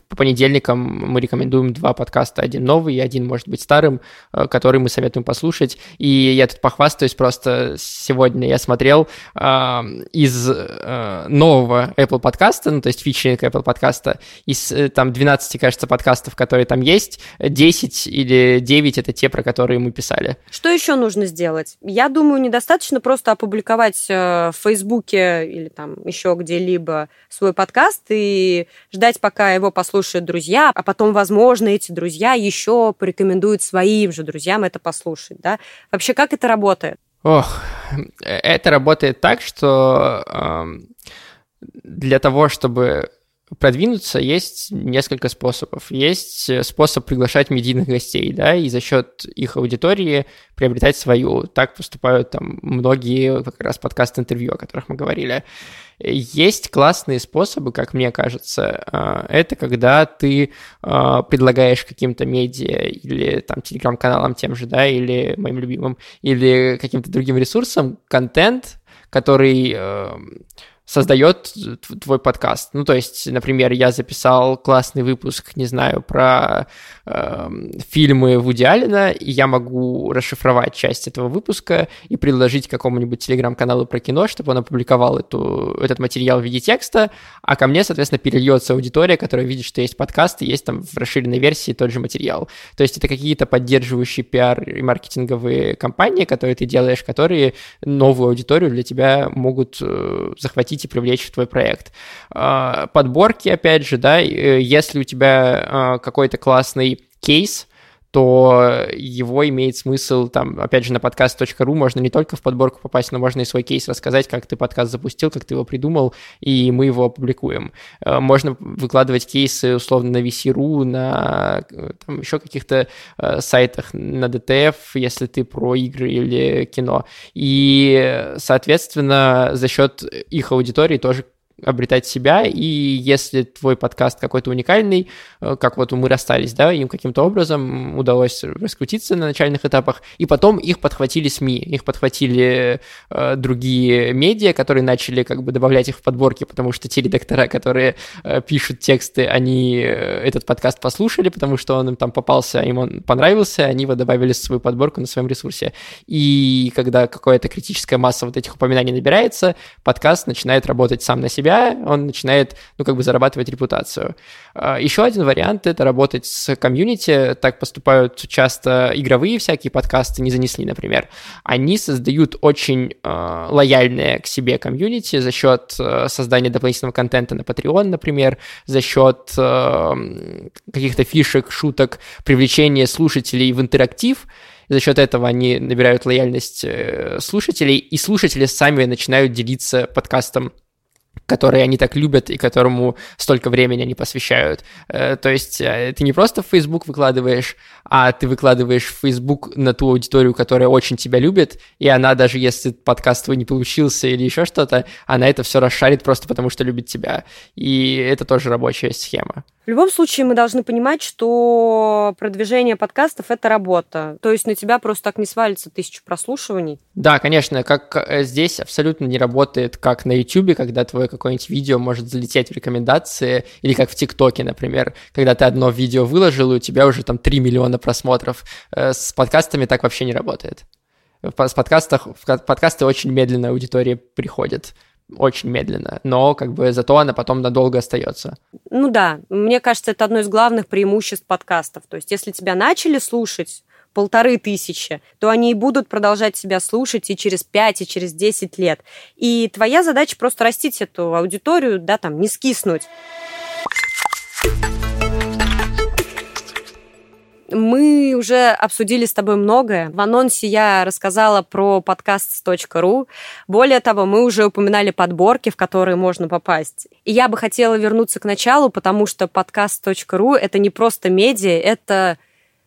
[0.10, 4.02] по понедельникам мы рекомендуем два подкаста, один новый и один, может быть, старым,
[4.34, 5.78] э, который мы советуем послушать.
[5.98, 12.72] И я тут похвастаюсь просто сегодня я смотрел э, из э, э, нового Apple подкаста,
[12.72, 17.20] ну, то есть фичеринг Apple подкаста, из э, там 12, кажется, подкастов, которые там есть,
[17.40, 20.38] 10 или 9 это те, про которые мы писали.
[20.50, 21.78] Что еще нужно сделать?
[21.82, 28.68] Я думаю, недостаточно просто опубликовать э, в Фейсбуке или там еще где-либо свой подкаст и
[28.92, 34.64] ждать, пока его послушают друзья, а потом, возможно, эти друзья еще порекомендуют своим же друзьям
[34.64, 35.60] это послушать, да?
[35.92, 36.98] Вообще, как это работает?
[37.26, 37.60] Ох,
[38.22, 40.66] это работает так, что э,
[41.84, 43.10] для того, чтобы
[43.58, 45.90] продвинуться, есть несколько способов.
[45.90, 51.48] Есть э, способ приглашать медийных гостей, да, и за счет их аудитории приобретать свою.
[51.48, 55.44] Так поступают там многие как раз подкаст-интервью, о которых мы говорили.
[56.00, 58.84] Есть классные способы, как мне кажется.
[58.92, 65.36] А, это когда ты а, предлагаешь каким-то медиа или там телеграм-каналам тем же, да, или
[65.38, 68.80] моим любимым, или каким-то другим ресурсам контент,
[69.10, 70.46] который эм,
[70.86, 71.54] создает
[72.02, 72.70] твой подкаст.
[72.74, 76.68] Ну, то есть, например, я записал классный выпуск, не знаю, про
[77.06, 77.50] э,
[77.90, 84.00] фильмы Вуди Аллена, и я могу расшифровать часть этого выпуска и предложить какому-нибудь телеграм-каналу про
[84.00, 87.10] кино, чтобы он опубликовал эту, этот материал в виде текста,
[87.42, 90.96] а ко мне, соответственно, перельется аудитория, которая видит, что есть подкаст, и есть там в
[90.98, 92.48] расширенной версии тот же материал.
[92.78, 98.70] То есть это какие-то поддерживающие пиар и маркетинговые компании, которые ты делаешь, которые новую аудиторию
[98.70, 101.92] для тебя могут э, захватить захотите привлечь в твой проект.
[102.30, 107.68] А, подборки, опять же, да, э, если у тебя а, какой-то классный кейс,
[108.16, 113.12] то его имеет смысл, там, опять же, на подкаст.ру можно не только в подборку попасть,
[113.12, 116.72] но можно и свой кейс рассказать, как ты подкаст запустил, как ты его придумал, и
[116.72, 117.74] мы его опубликуем.
[118.00, 121.66] Э, можно выкладывать кейсы, условно, на VC.ru, на
[122.06, 127.04] там, еще каких-то э, сайтах, на DTF, если ты про игры или кино.
[127.34, 131.26] И, соответственно, за счет их аудитории тоже
[131.64, 135.10] обретать себя, и если твой подкаст какой-то уникальный,
[135.42, 140.26] э, как вот мы расстались, да, им каким-то образом удалось раскрутиться на начальных этапах, и
[140.26, 145.98] потом их подхватили СМИ, их подхватили э, другие медиа, которые начали как бы добавлять их
[145.98, 151.30] в подборки, потому что те редактора, которые э, пишут тексты, они э, этот подкаст послушали,
[151.30, 155.00] потому что он им там попался, им он понравился, они его добавили в свою подборку
[155.00, 155.72] на своем ресурсе.
[156.06, 161.45] И когда какая-то критическая масса вот этих упоминаний набирается, подкаст начинает работать сам на себя,
[161.46, 164.16] себя, он начинает, ну, как бы зарабатывать репутацию.
[164.54, 167.36] А, Еще один вариант— это работать с комьюнити.
[167.40, 171.08] Так поступают часто игровые всякие подкасты, не занесли, например.
[171.44, 177.42] Они создают очень э, лояльное к себе комьюнити за счет э, создания дополнительного контента на
[177.42, 179.94] Patreon, например, за счет э,
[180.74, 184.26] каких-то фишек, шуток, привлечения слушателей в интерактив,
[184.68, 186.66] за счет этого они набирают лояльность
[187.20, 190.52] слушателей, и слушатели сами начинают делиться подкастом
[191.26, 194.64] который они так любят и которому столько времени они посвящают.
[194.88, 199.56] Э, то есть э, ты не просто в Facebook выкладываешь, а ты выкладываешь в Facebook
[199.56, 204.08] на ту аудиторию, которая очень тебя любит, и она даже если подкаст твой не получился
[204.08, 207.24] или еще что-то, она это все расшарит просто потому, что любит тебя.
[207.56, 209.44] И это тоже рабочая схема.
[209.66, 214.18] В любом случае мы должны понимать, что продвижение подкастов– это работа.
[214.22, 216.80] То есть на тебя просто так не свалится тысячу прослушиваний.
[216.94, 221.80] Да, конечно, как э, здесь абсолютно не работает, как на YouTube, когда твое какое-нибудь видео
[221.80, 226.58] может залететь в рекомендации, или как в ТикТоке, например, когда ты одно видео выложил, и
[226.58, 228.44] у тебя уже там 3 миллиона просмотров.
[228.72, 230.66] Э, с подкастами так вообще не работает.
[231.24, 234.76] В подкастах, в подкасты очень медленно аудитория приходит
[235.16, 238.38] очень медленно, но как бы зато она потом надолго остается.
[238.70, 241.84] Ну да, мне кажется, это одно из главных преимуществ подкастов.
[241.88, 243.64] То есть если тебя начали слушать
[243.94, 248.58] полторы тысячи, то они и будут продолжать себя слушать и через пять, и через десять
[248.58, 248.82] лет.
[249.16, 252.84] И твоя задача просто растить эту аудиторию, да, там, не скиснуть.
[257.56, 259.90] Мы уже обсудили с тобой многое.
[259.90, 263.08] В анонсе я рассказала про подкаст.ру.
[263.48, 266.90] Более того, мы уже упоминали подборки, в которые можно попасть.
[267.06, 272.18] И я бы хотела вернуться к началу, потому что подкаст.ру— это не просто медиа, это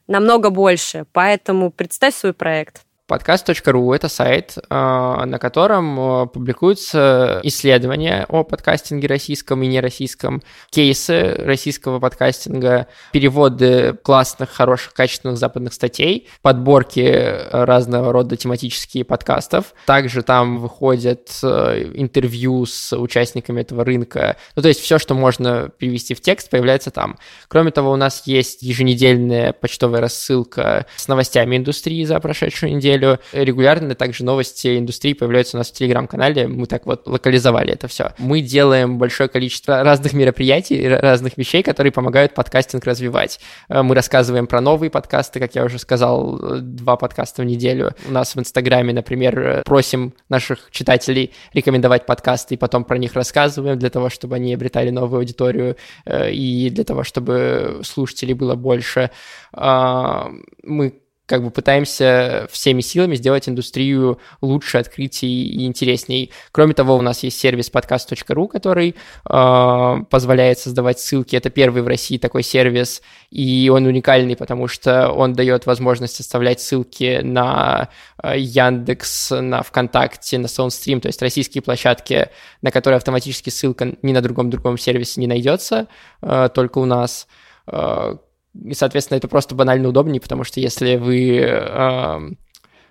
[0.07, 1.05] намного больше.
[1.13, 2.81] Поэтому представь свой проект.
[3.09, 11.35] Подкаст.ру– это сайт, а, на котором а, публикуются исследования о подкастинге российском и нероссийском, кейсы
[11.39, 19.73] российского подкастинга, переводы классных, хороших, качественных западных статей, подборки разного рода тематические подкастов.
[19.87, 24.37] Также там выходят интервью с участниками этого рынка.
[24.55, 27.17] Ну, то есть все, что можно перевести в текст, появляется там.
[27.49, 33.19] Кроме того, у нас есть еженедельная почтовая рассылка с новостями индустрии за прошедшую неделю, неделю.
[33.33, 36.49] Регулярно также новости индустрии появляются у нас в Телеграм-канале.
[36.49, 38.13] Мы так вот локализовали это все.
[38.19, 43.41] Мы делаем большое количество разных мероприятий, разных вещей, которые помогают подкастинг развивать.
[43.69, 47.95] Э, мы рассказываем про новые подкасты, как я уже сказал, два подкаста в неделю.
[48.09, 53.79] У нас в Инстаграме, например, просим наших читателей рекомендовать подкасты, и потом про них рассказываем
[53.79, 59.11] для того, чтобы они обретали новую аудиторию э, и для того, чтобы слушателей было больше.
[59.53, 60.31] А,
[60.63, 60.95] мы
[61.29, 66.33] как бы пытаемся всеми силами сделать индустрию лучше, открытий и интересней.
[66.53, 68.97] Кроме того, у нас есть сервис podcast.ru, который
[69.29, 71.37] э, позволяет создавать ссылки.
[71.37, 76.63] Это первый в России такой сервис, и он уникальный, потому что он дает возможность оставлять
[76.63, 77.91] ссылки на
[78.23, 82.31] э, Яндекс, на ВКонтакте, на SoundStream, то есть российские площадки,
[82.63, 85.89] на которые автоматически ссылка ни на другом другом сервисе не найдется,
[86.23, 87.29] э, только у нас.
[87.67, 88.17] Э,
[88.55, 92.19] и, соответственно, это просто банально удобнее, потому что если вы э,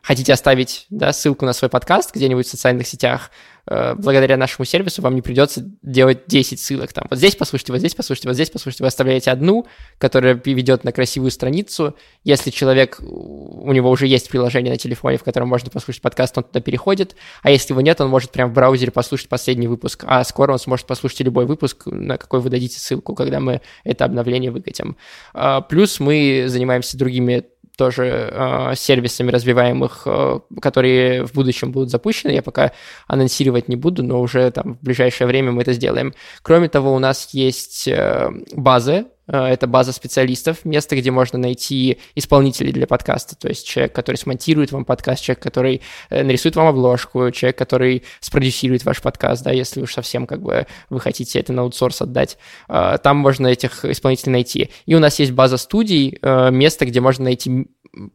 [0.08, 3.30] хотите оставить да, ссылку на свой подкаст где-нибудь в социальных сетях,
[3.70, 6.93] э, благодаря нашему сервису вам не придется делать 10 ссылок.
[6.93, 8.86] Там, вот здесь послушайте, вот здесь послушайте, вот здесь послушайте.
[8.86, 9.67] Вы оставляете одну,
[9.98, 11.93] которая ведет на красивую страницу.
[12.24, 16.46] Если человек, у него уже есть приложение на телефоне, в котором можно послушать подкаст, он
[16.46, 17.17] туда переходит.
[17.41, 20.06] А если его нет, он может прямо в браузере послушать последний выпуск.
[20.08, 24.06] А скоро он сможет послушать любой выпуск, на какой вы дадите ссылку, когда мы это
[24.06, 24.96] обновление выкатим.
[25.34, 27.43] А, плюс мы занимаемся другими
[27.77, 32.31] тоже э, сервисами развиваемых, э, которые в будущем будут запущены.
[32.31, 32.71] Я пока
[33.07, 36.13] анонсировать не буду, но уже там в ближайшее время мы это сделаем.
[36.41, 42.71] Кроме того, у нас есть э, базы это база специалистов, место, где можно найти исполнителей
[42.71, 47.29] для подкаста, то есть человек, который смонтирует вам подкаст, человек, который э, нарисует вам обложку,
[47.31, 51.63] человек, который спродюсирует ваш подкаст, да, если уж совсем как бы вы хотите это на
[51.63, 52.37] аутсорс отдать.
[52.69, 54.69] Э, там можно этих исполнителей найти.
[54.85, 56.17] И у нас есть база студий,
[56.51, 57.67] место, где можно найти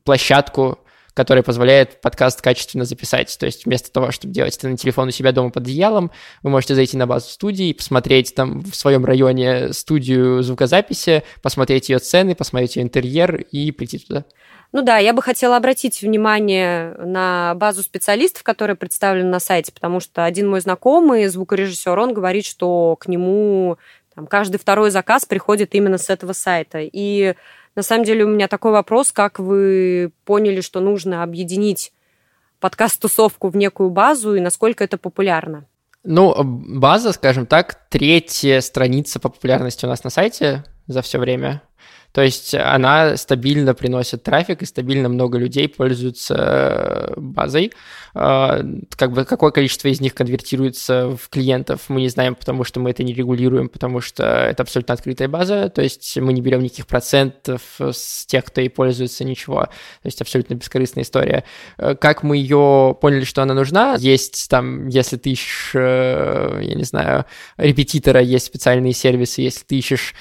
[0.05, 0.79] площадку,
[1.15, 3.37] которая позволяет подкаст качественно записать.
[3.39, 6.11] То есть вместо того, чтобы делать это на телефон у себя дома под одеялом,
[6.43, 11.99] вы можете зайти на базу студии, посмотреть там в своем районе студию звукозаписи, посмотреть ее
[11.99, 14.25] цены, посмотреть ее интерьер и прийти туда.
[14.73, 20.01] Ну да, я бы хотела обратить внимание на базу специалистов, которые представлены на сайте, потому
[20.01, 23.77] что один мой знакомый, звукорежиссер, он говорит, что к нему
[24.15, 26.79] там, каждый второй заказ приходит именно с этого сайта.
[26.81, 27.35] И
[27.75, 31.93] на самом деле у меня такой вопрос, как вы поняли, что нужно объединить
[32.61, 35.67] подкаст-тусовку в некую базу и насколько это популярно?
[36.05, 41.63] Ну, база, скажем так, третья страница по популярности у нас на сайте за все время.
[42.13, 47.73] То есть она стабильно приносит трафик, и стабильно много людей пользуются э, базой.
[48.15, 48.63] А,
[48.97, 52.91] как бы какое количество из них конвертируется в клиентов, мы не знаем, потому что мы
[52.91, 56.87] это не регулируем, потому что это абсолютно открытая база, то есть мы не берем никаких
[56.87, 59.63] процентов с тех, кто ей пользуется, ничего.
[59.63, 61.45] То есть абсолютно бескорыстная история.
[61.79, 63.97] Э, как мы ее поняли, что она нужна?
[63.99, 67.25] Есть там, если ты ищешь, э, я не знаю,
[67.57, 70.15] репетитора, есть специальные сервисы, если ты ищешь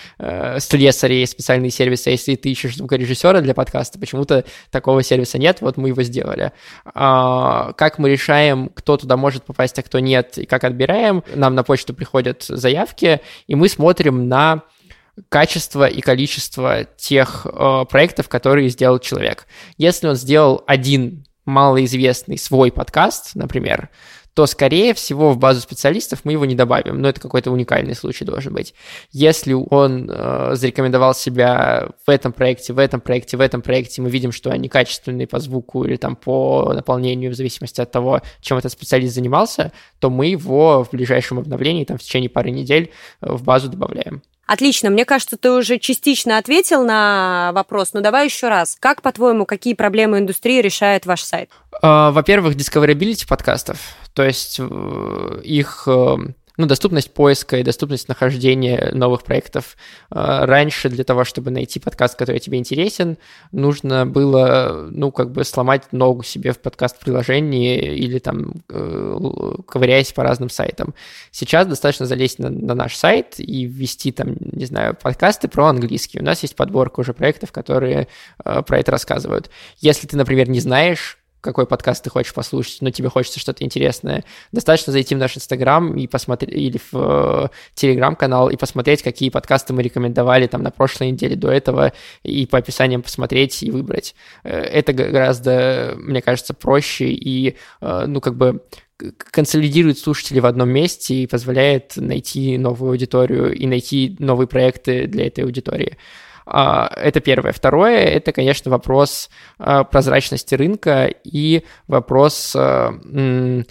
[0.60, 5.62] слесаря, есть специальные сервисы, сервиса, если ты ищешь звукорежиссера для подкаста, почему-то такого сервиса нет,
[5.62, 6.52] вот мы его сделали.
[6.86, 11.56] А, как мы решаем, кто туда может попасть, а кто нет, и как отбираем, нам
[11.56, 14.62] на почту приходят заявки, и мы смотрим на
[15.30, 19.48] качество и количество тех э, проектов, которые сделал человек.
[19.78, 23.90] Если он сделал один малоизвестный свой подкаст, например,
[24.34, 27.02] то, скорее всего, в базу специалистов мы его не добавим.
[27.02, 28.74] Но это какой-то уникальный случай должен быть.
[29.12, 34.10] Если он э, зарекомендовал себя в этом проекте, в этом проекте, в этом проекте, мы
[34.10, 38.58] видим, что они качественные по звуку или там по наполнению, в зависимости от того, чем
[38.58, 42.92] этот специалист занимался, то мы его в ближайшем обновлении, там, в течение пары недель
[43.22, 44.22] э, в базу добавляем.
[44.52, 44.90] Отлично.
[44.90, 48.76] Мне кажется, ты уже частично ответил на вопрос, но давай еще раз.
[48.78, 51.50] Как, по-твоему, какие проблемы индустрии решает ваш сайт?
[51.82, 53.78] А, во-первых, discoverability подкастов.
[54.14, 56.18] То есть э, их э,
[56.58, 59.78] ну, доступность поиска и доступность нахождения новых проектов.
[60.10, 63.18] А, раньше для того, чтобы найти подкаст, который тебе интересен,
[63.52, 69.18] нужно было, ну, как бы сломать ногу себе в подкаст-приложении или там э,
[69.68, 70.94] ковыряясь по разным сайтам.
[71.32, 76.20] Сейчас достаточно залезть на, на наш сайт и ввести там, не знаю, подкасты про английский.
[76.20, 78.08] У нас есть подборка уже проектов, которые
[78.44, 79.50] э, про это рассказывают.
[79.80, 84.24] Если ты, например, не знаешь, какой подкаст ты хочешь послушать, но тебе хочется что-то интересное,
[84.52, 89.74] достаточно зайти в наш Инстаграм и посмотреть, или в э, Телеграм-канал и посмотреть, какие подкасты
[89.74, 94.16] мы рекомендовали там на прошлой неделе до этого, и по описаниям посмотреть и выбрать.
[94.44, 98.62] Э, это гораздо, мне кажется, проще и, э, ну, как бы
[99.32, 105.26] консолидирует слушателей в одном месте и позволяет найти новую аудиторию и найти новые проекты для
[105.26, 105.98] этой аудитории.
[106.46, 107.52] А, это первое.
[107.52, 112.94] Второе, это, конечно, вопрос а, прозрачности рынка и вопрос а,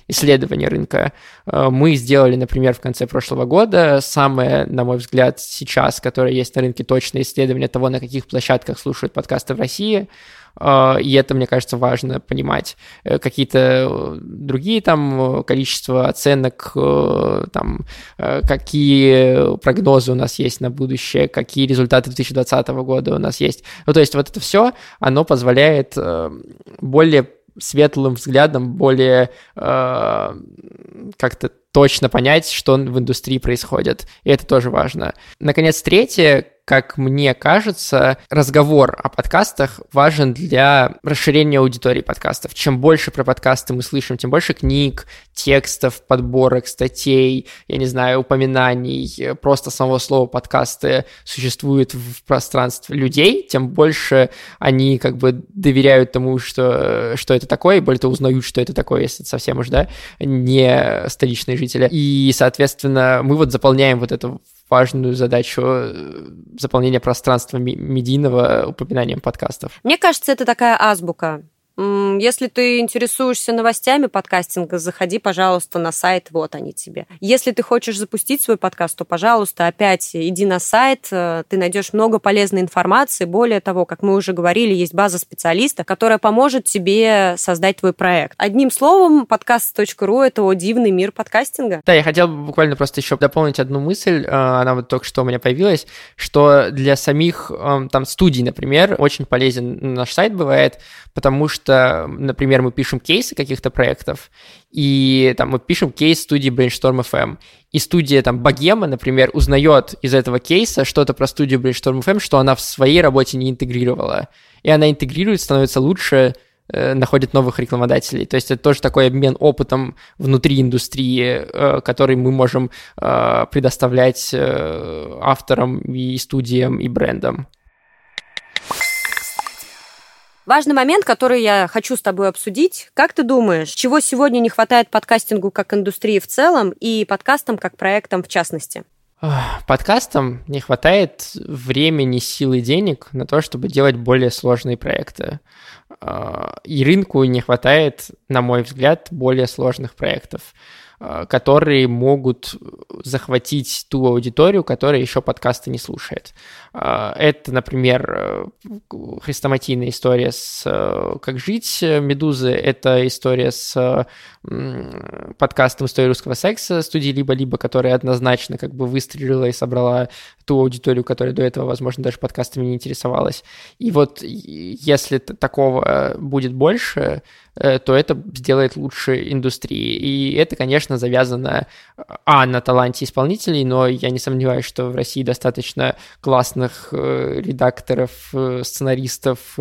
[0.08, 1.12] исследования рынка.
[1.46, 6.62] Мы сделали, например, в конце прошлого года самое, на мой взгляд, сейчас, которое есть на
[6.62, 10.08] рынке, точное исследование того, на каких площадках слушают подкасты в России–
[10.58, 12.76] и это, мне кажется, важно понимать.
[13.04, 16.72] Э, какие-то э, другие там э, количество оценок,
[17.52, 17.86] там,
[18.16, 23.64] какие прогнозы у нас есть на будущее, какие результаты 2020 года у нас есть.
[23.86, 25.96] Ну, то есть вот это все, оно позволяет
[26.80, 34.06] более светлым взглядом, более как-то точно понять, что в индустрии происходит.
[34.24, 35.14] И это тоже важно.
[35.38, 42.54] Наконец, третье, как мне кажется, разговор о подкастах важен для расширения аудитории подкастов.
[42.54, 48.20] Чем больше про подкасты мы слышим, тем больше книг, текстов, подборок, статей, я не знаю,
[48.20, 56.12] упоминаний, просто самого слова подкасты существует в пространстве людей, тем больше они как бы доверяют
[56.12, 59.70] тому, что, что это такое, и более того узнают, что это такое, если совсем уж,
[59.70, 59.88] да,
[60.20, 61.88] не столичные жители.
[61.90, 64.40] И, соответственно, мы вот заполняем вот эту
[64.70, 69.80] важную задачу э, заполнения пространства медийного упоминанием подкастов.
[69.82, 71.42] Мне кажется, это такая азбука.
[71.76, 77.06] Если ты интересуешься новостями подкастинга, заходи, пожалуйста, на сайт, вот они тебе.
[77.20, 81.92] Если ты хочешь запустить свой подкаст, то, пожалуйста, опять иди на сайт, э, ты найдешь
[81.92, 83.24] много полезной информации.
[83.24, 88.34] Более того, как мы уже говорили, есть база специалистов, которая поможет тебе создать твой проект.
[88.36, 91.82] Одним словом, подкаст.ру— это о дивный мир подкастинга.
[91.86, 95.24] Да, я хотел буквально просто еще дополнить одну мысль, э, она вот только что у
[95.24, 100.78] меня появилась, что для самих эм, там студий, например, очень полезен наш сайт бывает,
[101.14, 104.30] потому что, например, мы пишем кейсы каких-то проектов,
[104.70, 107.38] и там мы пишем кейс студии Brainstorm FM,
[107.72, 112.38] и студия там Богема, например, узнает из этого кейса что-то про студию Brainstorm FM, что
[112.38, 114.28] она в своей работе не интегрировала,
[114.62, 116.34] и она интегрирует, становится лучше,
[116.72, 118.26] э, находит новых рекламодателей.
[118.26, 124.34] То есть это тоже такой обмен опытом внутри индустрии, э, который мы можем э, предоставлять
[124.34, 127.46] авторам и студиям и брендам.
[130.50, 132.90] Важный момент, который я хочу с тобой обсудить.
[132.94, 137.76] Как ты думаешь, чего сегодня не хватает подкастингу как индустрии в целом и подкастам как
[137.76, 138.82] проектам в частности?
[139.68, 145.38] Подкастам не хватает времени, силы, денег на то, чтобы делать более сложные проекты.
[146.00, 150.52] А, и рынку не хватает, на мой взгляд, более сложных проектов.
[151.02, 152.56] Э, которые могут
[153.02, 156.34] захватить ту аудиторию, которая еще подкасты не слушает.
[156.74, 160.62] Э, это, например, э, хрестоматийная история с
[161.22, 164.06] «Как жить» Медузы, это история с
[165.38, 170.10] подкастом «История русского секса» студии «Либо-либо», которая однозначно как бы выстрелила и собрала
[170.44, 173.42] ту аудиторию, которая до этого, возможно, даже подкастами не интересовалась.
[173.78, 177.22] И вот если такого будет больше,
[177.54, 179.96] то это сделает лучше индустрии.
[179.96, 181.66] И это, конечно, завязано,
[182.24, 188.30] а, на таланте исполнителей, но я не сомневаюсь, что в России достаточно классных э, редакторов,
[188.32, 189.58] э, сценаристов,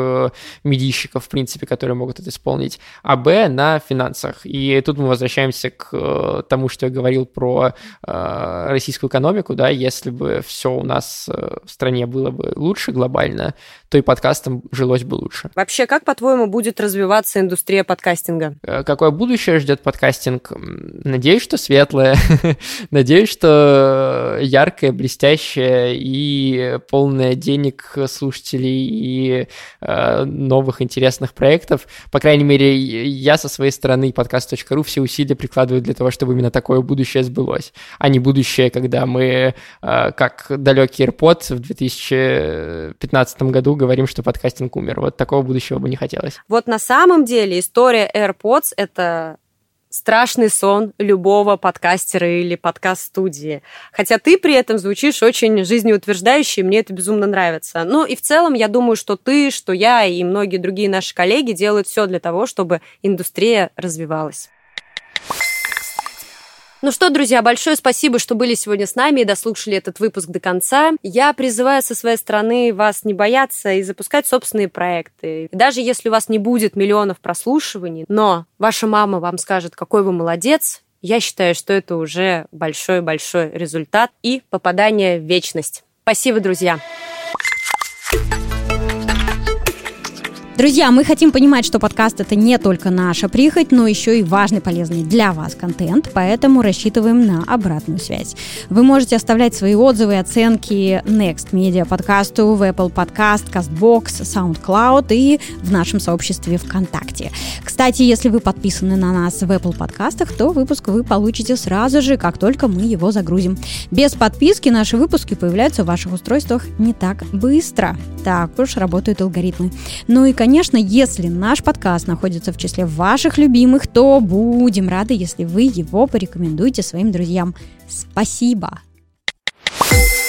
[0.63, 4.41] медийщиков, в принципе, которые могут это исполнить, а, б, на финансах.
[4.45, 10.41] И тут мы возвращаемся к тому, что я говорил про российскую экономику, да, если бы
[10.45, 13.55] все у нас в стране было бы лучше глобально,
[13.89, 15.49] то и подкастам жилось бы лучше.
[15.55, 18.55] Вообще, как, по-твоему, будет развиваться индустрия подкастинга?
[18.63, 20.51] Э, какое будущее ждет подкастинг?
[20.55, 22.15] Надеюсь, что светлое.
[22.91, 29.47] Надеюсь, что яркое, блестящее и полное денег слушателей и
[29.81, 31.87] э, новых интересных проектов.
[32.11, 36.51] По крайней мере, я со своей стороны подкаст.ру все усилия прикладываю для того, чтобы именно
[36.51, 43.75] такое будущее сбылось, а не будущее, когда мы, э, как далекий AirPod в 2015 году,
[43.75, 45.01] говорим, что подкастинг умер.
[45.01, 46.39] Вот такого будущего бы не хотелось.
[46.47, 49.37] Вот на самом деле история AirPods— это
[49.89, 53.61] страшный сон любого подкастера или подкаст-студии.
[53.91, 57.83] Хотя ты при этом звучишь очень жизнеутверждающе, и мне это безумно нравится.
[57.83, 61.51] Ну и в целом я думаю, что ты, что я и многие другие наши коллеги
[61.51, 64.49] делают все для того, чтобы индустрия развивалась.
[66.81, 70.39] Ну что, друзья, большое спасибо, что были сегодня с нами и дослушали этот выпуск до
[70.39, 70.91] конца.
[71.03, 75.45] Я призываю со своей стороны вас не бояться и запускать собственные проекты.
[75.45, 80.03] И даже если у вас не будет миллионов прослушиваний, но ваша мама вам скажет, какой
[80.03, 85.83] вы молодец, я считаю, что это уже большой-большой результат и попадание в вечность.
[86.03, 86.79] Спасибо, друзья!
[90.59, 94.59] Друзья, мы хотим понимать, что подкаст это не только наша прихоть, но еще и важный,
[94.59, 98.35] полезный для вас контент, поэтому рассчитываем на обратную связь.
[98.69, 105.05] Вы можете оставлять свои отзывы и оценки Next Media подкасту в Apple Podcast, CastBox, SoundCloud
[105.11, 107.31] и в нашем сообществе ВКонтакте.
[107.63, 112.17] Кстати, если вы подписаны на нас в Apple подкастах, то выпуск вы получите сразу же,
[112.17, 113.57] как только мы его загрузим.
[113.91, 117.95] Без подписки наши выпуски появляются в ваших устройствах не так быстро.
[118.25, 119.71] Так уж работают алгоритмы.
[120.07, 125.13] Ну и, конечно, Конечно, если наш подкаст находится в числе ваших любимых, то будем рады,
[125.13, 127.53] если вы его порекомендуете своим друзьям.
[127.87, 128.79] Спасибо!
[129.77, 130.28] Спасибо.